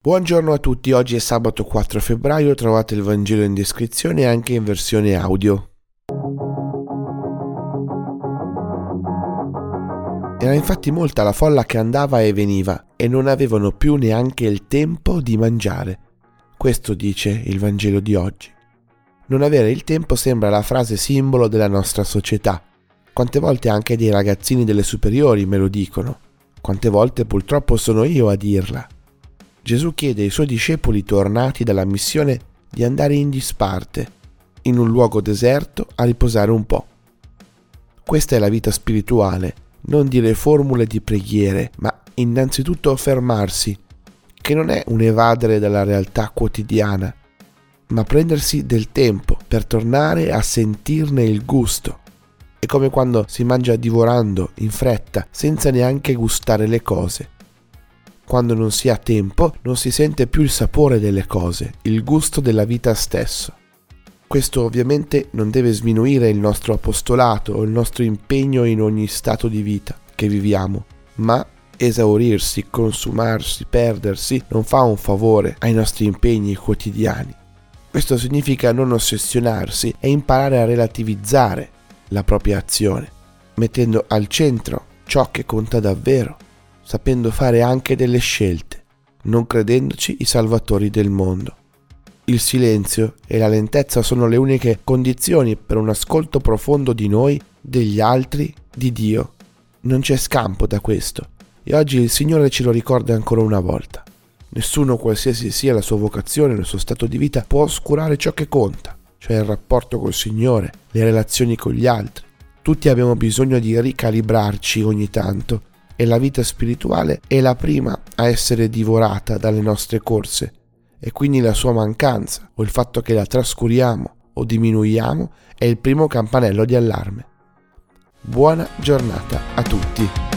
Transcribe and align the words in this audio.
Buongiorno 0.00 0.52
a 0.52 0.58
tutti, 0.58 0.92
oggi 0.92 1.16
è 1.16 1.18
sabato 1.18 1.64
4 1.64 1.98
febbraio, 1.98 2.54
trovate 2.54 2.94
il 2.94 3.02
Vangelo 3.02 3.42
in 3.42 3.52
descrizione 3.52 4.26
anche 4.26 4.52
in 4.52 4.62
versione 4.62 5.16
audio. 5.16 5.70
Era 10.38 10.54
infatti 10.54 10.92
molta 10.92 11.24
la 11.24 11.32
folla 11.32 11.64
che 11.64 11.78
andava 11.78 12.22
e 12.22 12.32
veniva 12.32 12.94
e 12.94 13.08
non 13.08 13.26
avevano 13.26 13.72
più 13.72 13.96
neanche 13.96 14.44
il 14.44 14.68
tempo 14.68 15.20
di 15.20 15.36
mangiare. 15.36 15.98
Questo 16.56 16.94
dice 16.94 17.30
il 17.30 17.58
Vangelo 17.58 17.98
di 17.98 18.14
oggi. 18.14 18.52
Non 19.26 19.42
avere 19.42 19.72
il 19.72 19.82
tempo 19.82 20.14
sembra 20.14 20.48
la 20.48 20.62
frase 20.62 20.96
simbolo 20.96 21.48
della 21.48 21.66
nostra 21.66 22.04
società. 22.04 22.62
Quante 23.12 23.40
volte 23.40 23.68
anche 23.68 23.96
dei 23.96 24.10
ragazzini 24.10 24.64
delle 24.64 24.84
superiori 24.84 25.44
me 25.44 25.56
lo 25.56 25.66
dicono. 25.66 26.20
Quante 26.60 26.88
volte 26.88 27.24
purtroppo 27.24 27.76
sono 27.76 28.04
io 28.04 28.28
a 28.28 28.36
dirla. 28.36 28.86
Gesù 29.68 29.92
chiede 29.92 30.22
ai 30.22 30.30
suoi 30.30 30.46
discepoli 30.46 31.04
tornati 31.04 31.62
dalla 31.62 31.84
missione 31.84 32.40
di 32.70 32.84
andare 32.84 33.16
in 33.16 33.28
disparte, 33.28 34.08
in 34.62 34.78
un 34.78 34.88
luogo 34.88 35.20
deserto, 35.20 35.88
a 35.96 36.04
riposare 36.04 36.50
un 36.50 36.64
po'. 36.64 36.86
Questa 38.02 38.34
è 38.34 38.38
la 38.38 38.48
vita 38.48 38.70
spirituale, 38.70 39.54
non 39.82 40.08
dire 40.08 40.32
formule 40.32 40.86
di 40.86 41.02
preghiere, 41.02 41.70
ma 41.80 42.00
innanzitutto 42.14 42.96
fermarsi, 42.96 43.78
che 44.40 44.54
non 44.54 44.70
è 44.70 44.82
un 44.86 45.02
evadere 45.02 45.58
dalla 45.58 45.82
realtà 45.82 46.30
quotidiana, 46.32 47.14
ma 47.88 48.04
prendersi 48.04 48.64
del 48.64 48.90
tempo 48.90 49.36
per 49.46 49.66
tornare 49.66 50.32
a 50.32 50.40
sentirne 50.40 51.24
il 51.24 51.44
gusto. 51.44 51.98
È 52.58 52.64
come 52.64 52.88
quando 52.88 53.26
si 53.28 53.44
mangia 53.44 53.76
divorando, 53.76 54.52
in 54.60 54.70
fretta, 54.70 55.26
senza 55.30 55.70
neanche 55.70 56.14
gustare 56.14 56.66
le 56.66 56.80
cose. 56.80 57.36
Quando 58.28 58.52
non 58.52 58.70
si 58.70 58.90
ha 58.90 58.98
tempo 58.98 59.54
non 59.62 59.78
si 59.78 59.90
sente 59.90 60.26
più 60.26 60.42
il 60.42 60.50
sapore 60.50 61.00
delle 61.00 61.26
cose, 61.26 61.72
il 61.84 62.04
gusto 62.04 62.42
della 62.42 62.66
vita 62.66 62.92
stesso. 62.92 63.54
Questo 64.26 64.64
ovviamente 64.64 65.28
non 65.30 65.48
deve 65.48 65.72
sminuire 65.72 66.28
il 66.28 66.36
nostro 66.36 66.74
apostolato 66.74 67.54
o 67.54 67.62
il 67.62 67.70
nostro 67.70 68.02
impegno 68.02 68.64
in 68.64 68.82
ogni 68.82 69.06
stato 69.06 69.48
di 69.48 69.62
vita 69.62 69.98
che 70.14 70.28
viviamo, 70.28 70.84
ma 71.14 71.44
esaurirsi, 71.74 72.66
consumarsi, 72.68 73.64
perdersi 73.64 74.44
non 74.48 74.62
fa 74.62 74.82
un 74.82 74.98
favore 74.98 75.56
ai 75.60 75.72
nostri 75.72 76.04
impegni 76.04 76.54
quotidiani. 76.54 77.34
Questo 77.90 78.18
significa 78.18 78.72
non 78.72 78.92
ossessionarsi 78.92 79.94
e 79.98 80.10
imparare 80.10 80.60
a 80.60 80.66
relativizzare 80.66 81.70
la 82.08 82.24
propria 82.24 82.58
azione, 82.58 83.10
mettendo 83.54 84.04
al 84.06 84.26
centro 84.26 84.84
ciò 85.06 85.30
che 85.30 85.46
conta 85.46 85.80
davvero 85.80 86.36
sapendo 86.88 87.30
fare 87.30 87.60
anche 87.60 87.96
delle 87.96 88.16
scelte, 88.16 88.82
non 89.24 89.46
credendoci 89.46 90.16
i 90.20 90.24
salvatori 90.24 90.88
del 90.88 91.10
mondo. 91.10 91.54
Il 92.24 92.40
silenzio 92.40 93.12
e 93.26 93.36
la 93.36 93.46
lentezza 93.46 94.00
sono 94.00 94.26
le 94.26 94.38
uniche 94.38 94.78
condizioni 94.84 95.54
per 95.54 95.76
un 95.76 95.90
ascolto 95.90 96.40
profondo 96.40 96.94
di 96.94 97.06
noi, 97.06 97.38
degli 97.60 98.00
altri, 98.00 98.54
di 98.74 98.90
Dio. 98.90 99.34
Non 99.80 100.00
c'è 100.00 100.16
scampo 100.16 100.66
da 100.66 100.80
questo 100.80 101.28
e 101.62 101.76
oggi 101.76 101.98
il 101.98 102.08
Signore 102.08 102.48
ce 102.48 102.62
lo 102.62 102.70
ricorda 102.70 103.12
ancora 103.12 103.42
una 103.42 103.60
volta. 103.60 104.02
Nessuno, 104.48 104.96
qualsiasi 104.96 105.50
sia 105.50 105.74
la 105.74 105.82
sua 105.82 105.98
vocazione, 105.98 106.54
il 106.54 106.64
suo 106.64 106.78
stato 106.78 107.06
di 107.06 107.18
vita, 107.18 107.44
può 107.46 107.64
oscurare 107.64 108.16
ciò 108.16 108.32
che 108.32 108.48
conta, 108.48 108.96
cioè 109.18 109.36
il 109.36 109.44
rapporto 109.44 109.98
col 109.98 110.14
Signore, 110.14 110.72
le 110.92 111.04
relazioni 111.04 111.54
con 111.54 111.74
gli 111.74 111.86
altri. 111.86 112.24
Tutti 112.62 112.88
abbiamo 112.88 113.14
bisogno 113.14 113.58
di 113.58 113.78
ricalibrarci 113.78 114.80
ogni 114.80 115.10
tanto 115.10 115.66
e 116.00 116.06
la 116.06 116.18
vita 116.18 116.44
spirituale 116.44 117.20
è 117.26 117.40
la 117.40 117.56
prima 117.56 118.00
a 118.14 118.28
essere 118.28 118.68
divorata 118.68 119.36
dalle 119.36 119.60
nostre 119.60 119.98
corse 119.98 120.52
e 121.00 121.10
quindi 121.10 121.40
la 121.40 121.54
sua 121.54 121.72
mancanza 121.72 122.52
o 122.54 122.62
il 122.62 122.68
fatto 122.68 123.00
che 123.00 123.14
la 123.14 123.26
trascuriamo 123.26 124.14
o 124.34 124.44
diminuiamo 124.44 125.32
è 125.56 125.64
il 125.64 125.78
primo 125.78 126.06
campanello 126.06 126.64
di 126.64 126.76
allarme. 126.76 127.26
Buona 128.20 128.68
giornata 128.76 129.40
a 129.56 129.62
tutti. 129.62 130.27